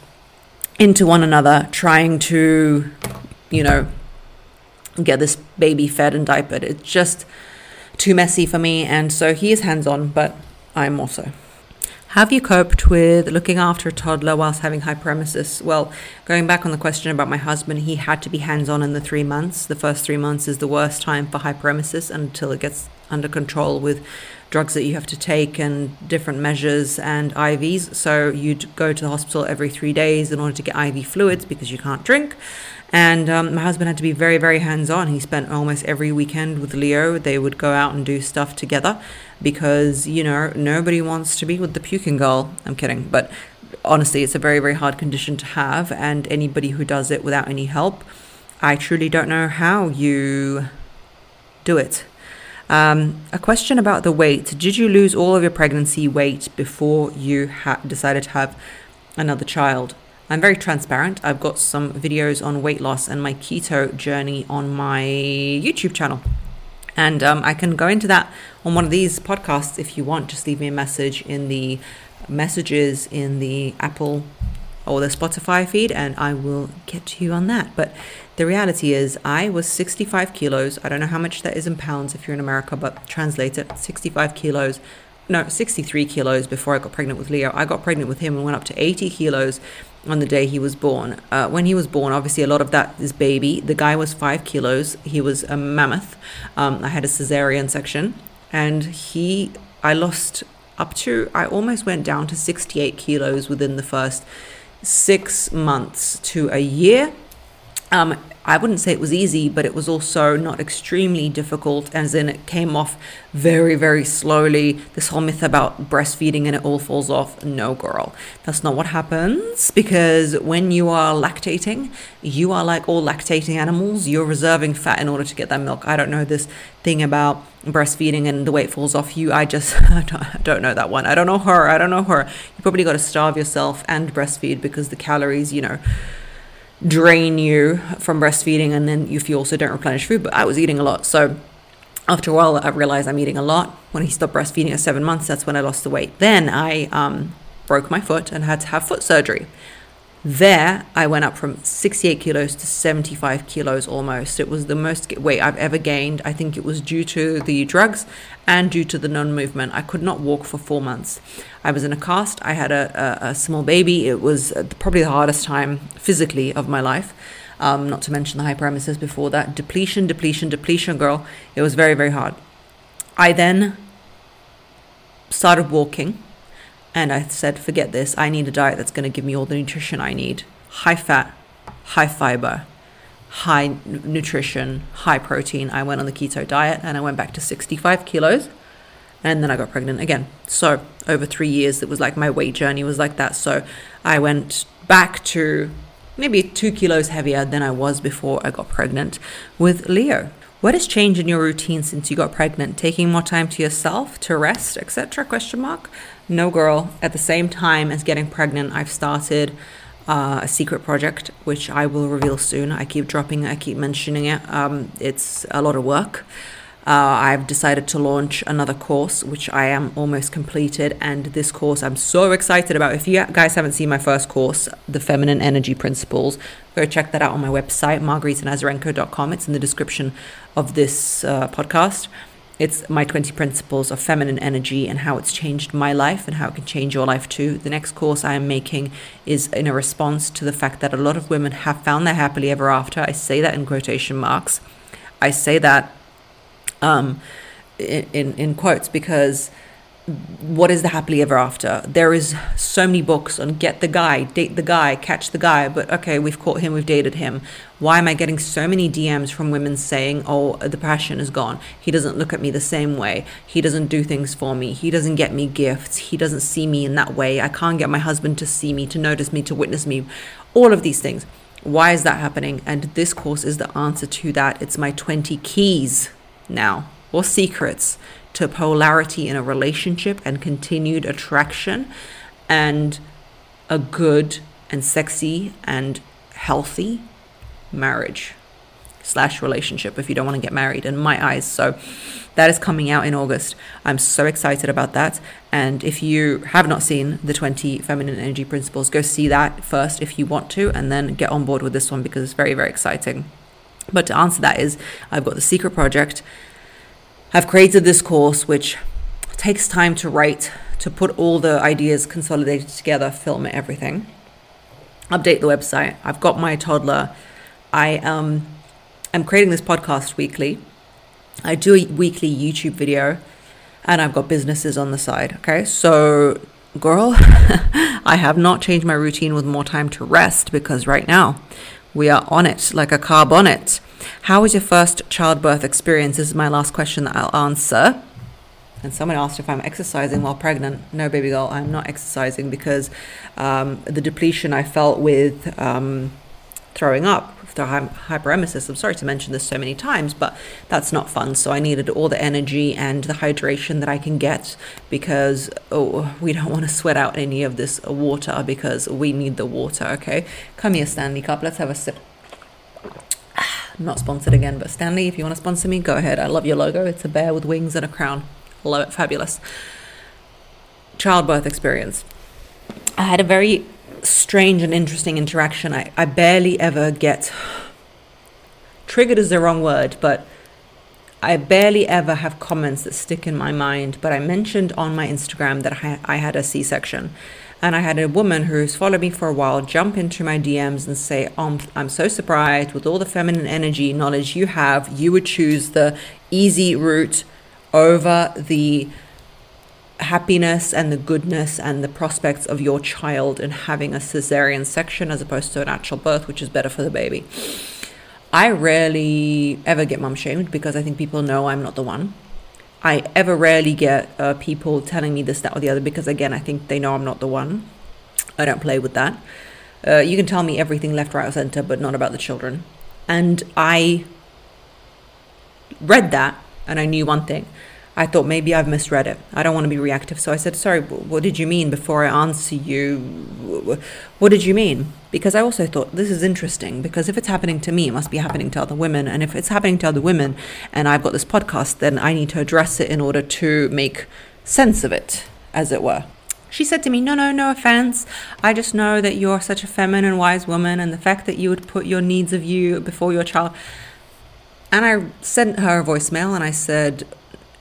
[0.80, 2.92] into one another, trying to,
[3.50, 3.88] you know,
[5.04, 6.64] get this baby fed and diapered.
[6.64, 7.26] It's just
[8.00, 8.84] too messy for me.
[8.86, 10.36] And so he is hands on, but
[10.76, 11.32] I'm also.
[12.14, 15.62] Have you coped with looking after a toddler whilst having hyperemesis?
[15.62, 15.94] Well,
[16.26, 18.94] going back on the question about my husband, he had to be hands on in
[18.94, 19.68] the three months.
[19.68, 23.80] The first three months is the worst time for hyperemesis until it gets under control
[23.80, 24.04] with
[24.50, 27.94] drugs that you have to take and different measures and IVs.
[27.94, 31.46] So you'd go to the hospital every three days in order to get IV fluids
[31.46, 32.36] because you can't drink.
[32.92, 35.08] And um, my husband had to be very, very hands on.
[35.08, 37.20] He spent almost every weekend with Leo.
[37.20, 39.00] They would go out and do stuff together
[39.42, 42.52] because, you know, nobody wants to be with the puking girl.
[42.66, 43.08] I'm kidding.
[43.10, 43.30] But
[43.86, 45.92] honestly, it's a very, very hard condition to have.
[45.92, 48.04] And anybody who does it without any help,
[48.60, 50.70] I truly don't know how you
[51.64, 52.06] do it.
[52.70, 54.46] Um, a question about the weight.
[54.58, 58.56] Did you lose all of your pregnancy weight before you ha- decided to have
[59.18, 59.96] another child?
[60.30, 61.20] I'm very transparent.
[61.24, 66.22] I've got some videos on weight loss and my keto journey on my YouTube channel.
[66.96, 68.32] And um, I can go into that
[68.64, 70.30] on one of these podcasts if you want.
[70.30, 71.80] Just leave me a message in the
[72.28, 74.24] messages in the Apple
[74.86, 77.76] or the Spotify feed, and I will get to you on that.
[77.76, 77.96] But
[78.39, 80.80] the reality is, I was 65 kilos.
[80.82, 83.58] I don't know how much that is in pounds if you're in America, but translate
[83.58, 84.80] it 65 kilos.
[85.28, 87.52] No, 63 kilos before I got pregnant with Leo.
[87.54, 89.60] I got pregnant with him and went up to 80 kilos
[90.08, 91.19] on the day he was born.
[91.30, 93.60] Uh, when he was born, obviously a lot of that is baby.
[93.60, 94.95] The guy was five kilos.
[95.04, 96.15] He was a mammoth.
[96.56, 98.13] Um, I had a cesarean section,
[98.54, 99.52] and he,
[99.84, 100.45] I lost
[100.78, 104.23] up to, I almost went down to 68 kilos within the first
[104.82, 107.12] six months to a year.
[107.91, 112.15] Um, I wouldn't say it was easy, but it was also not extremely difficult, as
[112.15, 112.97] in it came off
[113.32, 114.73] very, very slowly.
[114.93, 117.43] This whole myth about breastfeeding and it all falls off.
[117.43, 118.13] No, girl.
[118.45, 124.08] That's not what happens because when you are lactating, you are like all lactating animals.
[124.08, 125.88] You're reserving fat in order to get that milk.
[125.88, 126.47] I don't know this
[126.82, 129.32] thing about breastfeeding and the weight falls off you.
[129.32, 131.06] I just I don't know that one.
[131.06, 131.69] I don't know her.
[131.69, 132.28] I don't know her.
[132.58, 135.78] You probably got to starve yourself and breastfeed because the calories, you know
[136.88, 140.58] drain you from breastfeeding and then if you also don't replenish food but i was
[140.58, 141.06] eating a lot.
[141.06, 141.36] So
[142.08, 143.72] after a while i realized i'm eating a lot.
[143.92, 146.18] When he stopped breastfeeding at seven months that's when i lost the weight.
[146.20, 147.34] Then i um,
[147.68, 149.48] broke my foot and had to have foot surgery
[150.24, 154.40] there, I went up from 68 kilos to 75 kilos almost.
[154.40, 156.22] It was the most weight I've ever gained.
[156.26, 158.06] I think it was due to the drugs
[158.46, 159.74] and due to the non movement.
[159.74, 161.22] I could not walk for four months.
[161.64, 162.40] I was in a cast.
[162.42, 164.10] I had a, a, a small baby.
[164.10, 167.14] It was uh, probably the hardest time physically of my life.
[167.62, 169.56] Um, not to mention the hyperemesis before that.
[169.56, 171.26] Depletion, depletion, depletion, girl.
[171.56, 172.36] It was very, very hard.
[173.18, 173.78] I then
[175.30, 176.22] started walking
[176.95, 178.15] and I said, forget this.
[178.17, 180.95] I need a diet that's going to give me all the nutrition I need high
[180.95, 181.34] fat,
[181.84, 182.65] high fiber,
[183.30, 185.69] high nutrition, high protein.
[185.69, 188.49] I went on the keto diet and I went back to 65 kilos.
[189.23, 190.28] And then I got pregnant again.
[190.47, 193.36] So, over three years, it was like my weight journey was like that.
[193.36, 193.65] So,
[194.06, 195.69] I went back to
[196.15, 199.19] maybe two kilos heavier than I was before I got pregnant
[199.58, 200.32] with Leo.
[200.62, 202.78] What has changed in your routine since you got pregnant?
[202.78, 205.24] Taking more time to yourself, to rest, etc.?
[205.24, 205.89] Question mark.
[206.28, 206.89] No, girl.
[207.02, 209.56] At the same time as getting pregnant, I've started
[210.06, 212.74] uh, a secret project, which I will reveal soon.
[212.74, 214.41] I keep dropping it, I keep mentioning it.
[214.50, 216.26] Um, it's a lot of work.
[216.88, 220.98] Uh, I've decided to launch another course, which I am almost completed.
[221.00, 222.95] And this course I'm so excited about.
[222.95, 226.39] If you guys haven't seen my first course, The Feminine Energy Principles,
[226.76, 229.34] go check that out on my website, margaritanazarenko.com.
[229.34, 230.13] It's in the description
[230.60, 232.10] of this uh, podcast.
[232.60, 236.50] It's my 20 principles of feminine energy and how it's changed my life and how
[236.50, 237.58] it can change your life too.
[237.58, 238.91] The next course I am making
[239.26, 242.15] is in a response to the fact that a lot of women have found their
[242.15, 243.06] happily ever after.
[243.08, 244.60] I say that in quotation marks.
[245.21, 245.96] I say that
[246.81, 247.21] um,
[247.77, 249.52] in, in, in quotes because
[250.42, 251.84] what is the happily ever after?
[251.88, 255.70] There is so many books on get the guy, date the guy, catch the guy,
[255.70, 257.42] but okay, we've caught him, we've dated him.
[257.80, 261.60] Why am I getting so many DMs from women saying, "Oh, the passion is gone.
[261.80, 263.26] He doesn't look at me the same way.
[263.46, 264.74] He doesn't do things for me.
[264.74, 265.98] He doesn't get me gifts.
[265.98, 267.40] He doesn't see me in that way.
[267.40, 270.06] I can't get my husband to see me, to notice me, to witness me."
[270.54, 271.26] All of these things.
[271.64, 272.62] Why is that happening?
[272.66, 274.62] And this course is the answer to that.
[274.62, 276.10] It's my 20 keys
[276.48, 277.98] now or secrets
[278.34, 281.92] to polarity in a relationship and continued attraction
[282.48, 283.00] and
[283.69, 286.00] a good and sexy and
[286.34, 287.02] healthy
[287.71, 288.34] marriage
[289.04, 291.46] slash relationship if you don't want to get married in my eyes.
[291.46, 291.77] So
[292.36, 293.56] that is coming out in august.
[293.84, 295.19] I'm so excited about that.
[295.52, 300.02] And if you have not seen the 20 feminine energy principles go see that first
[300.02, 302.54] if you want to and then get on board with this one because it's very
[302.54, 303.25] very exciting.
[303.92, 304.77] But to answer that is
[305.12, 306.21] i've got the secret project
[307.34, 308.77] i've created this course which
[309.38, 314.06] takes time to write to put all the ideas consolidated together film everything
[315.10, 317.15] update the website i've got my toddler
[317.71, 318.46] i um
[319.12, 320.60] I'm creating this podcast weekly.
[321.44, 323.17] I do a weekly YouTube video
[323.86, 325.34] and I've got businesses on the side.
[325.38, 325.65] Okay.
[325.65, 326.40] So,
[326.80, 331.42] girl, I have not changed my routine with more time to rest because right now
[331.96, 333.80] we are on it like a car bonnet.
[334.23, 336.17] How was your first childbirth experience?
[336.17, 338.02] This is my last question that I'll answer.
[338.81, 340.81] And someone asked if I'm exercising while pregnant.
[340.93, 342.89] No, baby girl, I'm not exercising because
[343.35, 346.12] um, the depletion I felt with um,
[346.75, 348.69] throwing up the hyperemesis.
[348.69, 350.37] I'm sorry to mention this so many times, but
[350.69, 351.35] that's not fun.
[351.35, 354.56] So I needed all the energy and the hydration that I can get
[354.89, 359.37] because oh, we don't want to sweat out any of this water because we need
[359.37, 359.85] the water.
[359.85, 360.25] Okay,
[360.58, 361.43] come here, Stanley Cup.
[361.43, 361.97] Let's have a sip.
[363.80, 366.19] Not sponsored again, but Stanley, if you want to sponsor me, go ahead.
[366.19, 366.86] I love your logo.
[366.86, 368.25] It's a bear with wings and a crown.
[368.65, 368.94] Love it.
[368.94, 369.40] Fabulous.
[370.98, 372.04] Childbirth experience.
[372.98, 373.65] I had a very
[374.04, 375.73] strange and interesting interaction.
[375.73, 377.32] I, I barely ever get
[378.86, 380.25] triggered is the wrong word, but
[381.23, 383.98] I barely ever have comments that stick in my mind.
[384.02, 387.13] But I mentioned on my Instagram that I, I had a C section.
[387.62, 390.88] And I had a woman who's followed me for a while jump into my DMs
[390.88, 395.12] and say, oh, I'm so surprised with all the feminine energy knowledge you have, you
[395.12, 395.98] would choose the
[396.32, 397.26] easy route
[397.74, 398.90] over the
[400.00, 405.12] happiness and the goodness and the prospects of your child and having a cesarean section
[405.12, 407.26] as opposed to a natural birth, which is better for the baby.
[408.32, 412.14] I rarely ever get mum shamed because I think people know I'm not the one.
[412.84, 416.34] I ever rarely get uh, people telling me this, that, or the other because, again,
[416.34, 417.69] I think they know I'm not the one.
[418.38, 419.21] I don't play with that.
[419.86, 422.63] Uh, you can tell me everything left, right, or center, but not about the children.
[423.08, 424.06] And I
[425.82, 427.46] read that and I knew one thing
[428.00, 429.17] I thought maybe I've misread it.
[429.33, 430.21] I don't want to be reactive.
[430.21, 432.97] So I said, Sorry, what did you mean before I answer you?
[434.19, 434.93] What did you mean?
[435.12, 438.10] Because I also thought this is interesting because if it's happening to me, it must
[438.10, 439.10] be happening to other women.
[439.10, 440.37] And if it's happening to other women
[440.71, 444.06] and I've got this podcast, then I need to address it in order to make
[444.45, 446.06] sense of it, as it were.
[446.50, 448.06] She said to me, No, no, no offense.
[448.41, 451.50] I just know that you're such a feminine, wise woman, and the fact that you
[451.50, 453.52] would put your needs of you before your child.
[454.71, 457.06] And I sent her a voicemail and I said,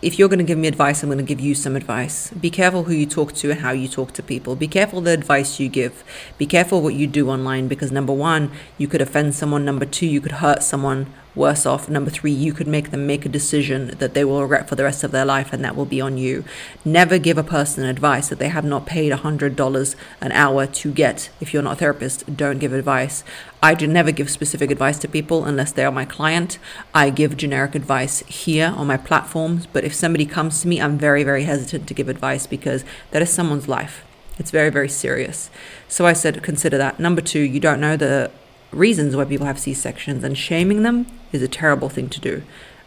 [0.00, 2.30] if you're going to give me advice, I'm going to give you some advice.
[2.30, 4.54] Be careful who you talk to and how you talk to people.
[4.54, 6.04] Be careful the advice you give.
[6.38, 9.64] Be careful what you do online because number one, you could offend someone.
[9.64, 11.88] Number two, you could hurt someone worse off.
[11.88, 14.84] Number three, you could make them make a decision that they will regret for the
[14.84, 16.44] rest of their life, and that will be on you.
[16.84, 21.30] Never give a person advice that they have not paid $100 an hour to get.
[21.40, 23.24] If you're not a therapist, don't give advice.
[23.62, 26.58] I do never give specific advice to people unless they are my client.
[26.92, 30.98] I give generic advice here on my platforms, but if somebody comes to me, I'm
[30.98, 34.04] very, very hesitant to give advice because that is someone's life.
[34.38, 35.50] It's very, very serious.
[35.88, 37.00] So I said, consider that.
[37.00, 38.30] Number two, you don't know the
[38.72, 42.42] reasons why people have C sections, and shaming them is a terrible thing to do.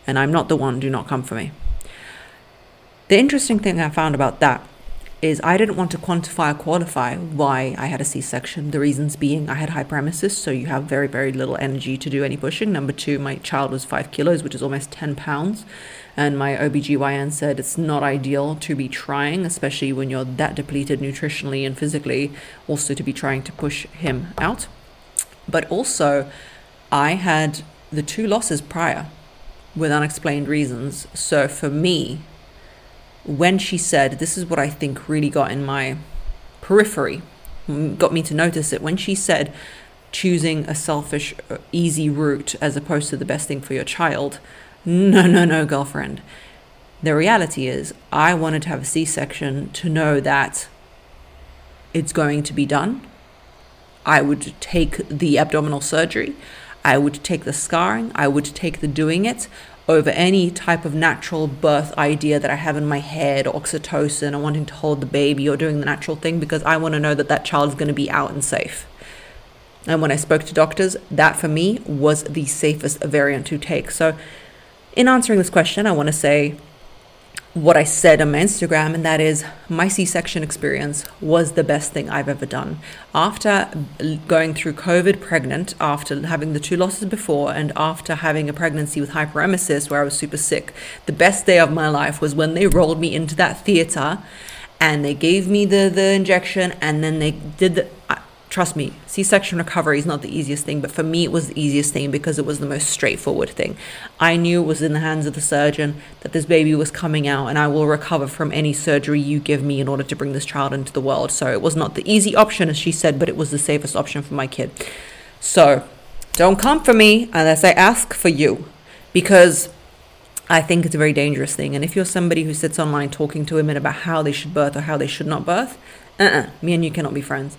[0.07, 1.51] And I'm not the one, do not come for me.
[3.07, 4.65] The interesting thing I found about that
[5.21, 8.71] is I didn't want to quantify or qualify why I had a C section.
[8.71, 12.23] The reasons being I had hyperemesis, so you have very, very little energy to do
[12.23, 12.71] any pushing.
[12.71, 15.63] Number two, my child was five kilos, which is almost 10 pounds.
[16.17, 20.99] And my OBGYN said it's not ideal to be trying, especially when you're that depleted
[20.99, 22.31] nutritionally and physically,
[22.67, 24.67] also to be trying to push him out.
[25.51, 26.29] But also,
[26.91, 29.07] I had the two losses prior
[29.75, 31.07] with unexplained reasons.
[31.13, 32.21] So for me,
[33.25, 35.97] when she said, This is what I think really got in my
[36.61, 37.21] periphery,
[37.67, 39.53] got me to notice it, when she said,
[40.11, 44.39] choosing a selfish, uh, easy route as opposed to the best thing for your child,
[44.83, 46.21] no, no, no, girlfriend.
[47.03, 50.67] The reality is, I wanted to have a C section to know that
[51.93, 53.01] it's going to be done
[54.05, 56.35] I would take the abdominal surgery,
[56.83, 59.47] I would take the scarring, I would take the doing it
[59.87, 64.39] over any type of natural birth idea that I have in my head, oxytocin, or
[64.39, 67.13] wanting to hold the baby, or doing the natural thing, because I want to know
[67.13, 68.87] that that child is going to be out and safe.
[69.87, 73.91] And when I spoke to doctors, that for me was the safest variant to take.
[73.91, 74.15] So
[74.95, 76.55] in answering this question, I want to say
[77.53, 81.65] what I said on my Instagram, and that is my C section experience was the
[81.65, 82.79] best thing I've ever done.
[83.13, 83.69] After
[84.27, 89.01] going through COVID pregnant, after having the two losses before, and after having a pregnancy
[89.01, 90.73] with hyperemesis where I was super sick,
[91.07, 94.19] the best day of my life was when they rolled me into that theater
[94.79, 97.87] and they gave me the, the injection, and then they did the
[98.51, 101.47] trust me, C section recovery is not the easiest thing, but for me, it was
[101.47, 103.77] the easiest thing because it was the most straightforward thing.
[104.19, 107.29] I knew it was in the hands of the surgeon that this baby was coming
[107.29, 110.33] out, and I will recover from any surgery you give me in order to bring
[110.33, 111.31] this child into the world.
[111.31, 113.95] So it was not the easy option, as she said, but it was the safest
[113.95, 114.69] option for my kid.
[115.39, 115.87] So
[116.33, 118.65] don't come for me unless I ask for you
[119.13, 119.69] because
[120.49, 121.73] I think it's a very dangerous thing.
[121.73, 124.75] And if you're somebody who sits online talking to women about how they should birth
[124.75, 125.77] or how they should not birth,
[126.19, 127.57] uh-uh, me and you cannot be friends.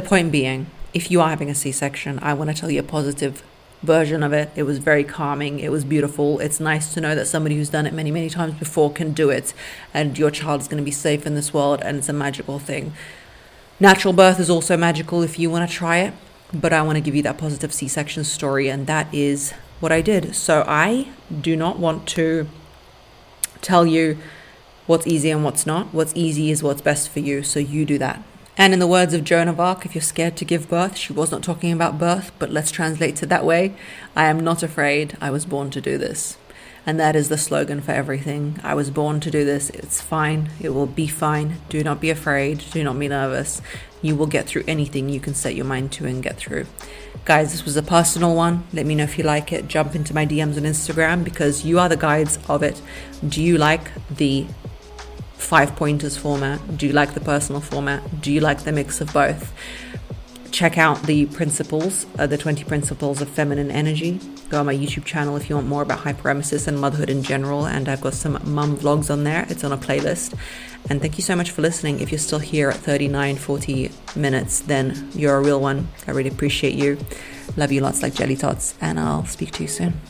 [0.00, 2.80] The point being, if you are having a C section, I want to tell you
[2.80, 3.42] a positive
[3.82, 4.48] version of it.
[4.56, 5.60] It was very calming.
[5.60, 6.40] It was beautiful.
[6.40, 9.28] It's nice to know that somebody who's done it many, many times before can do
[9.28, 9.52] it,
[9.92, 12.58] and your child is going to be safe in this world, and it's a magical
[12.58, 12.94] thing.
[13.78, 16.14] Natural birth is also magical if you want to try it,
[16.50, 19.92] but I want to give you that positive C section story, and that is what
[19.92, 20.34] I did.
[20.34, 21.08] So I
[21.42, 22.48] do not want to
[23.60, 24.16] tell you
[24.86, 25.92] what's easy and what's not.
[25.92, 28.24] What's easy is what's best for you, so you do that.
[28.60, 31.14] And in the words of Joan of Arc, if you're scared to give birth, she
[31.14, 33.74] was not talking about birth, but let's translate it that way.
[34.14, 35.16] I am not afraid.
[35.18, 36.36] I was born to do this.
[36.84, 38.60] And that is the slogan for everything.
[38.62, 39.70] I was born to do this.
[39.70, 40.50] It's fine.
[40.60, 41.56] It will be fine.
[41.70, 42.62] Do not be afraid.
[42.70, 43.62] Do not be nervous.
[44.02, 46.66] You will get through anything you can set your mind to and get through.
[47.24, 48.64] Guys, this was a personal one.
[48.74, 49.68] Let me know if you like it.
[49.68, 52.82] Jump into my DMs on Instagram because you are the guides of it.
[53.26, 54.46] Do you like the
[55.40, 56.76] five pointers format?
[56.76, 58.20] Do you like the personal format?
[58.20, 59.52] Do you like the mix of both?
[60.50, 64.20] Check out the principles, uh, the 20 principles of feminine energy.
[64.48, 67.66] Go on my YouTube channel if you want more about hyperemesis and motherhood in general.
[67.66, 69.46] And I've got some mum vlogs on there.
[69.48, 70.34] It's on a playlist.
[70.88, 72.00] And thank you so much for listening.
[72.00, 75.88] If you're still here at 39, 40 minutes, then you're a real one.
[76.08, 76.98] I really appreciate you.
[77.56, 78.74] Love you lots like jelly tots.
[78.80, 80.00] And I'll speak to you soon.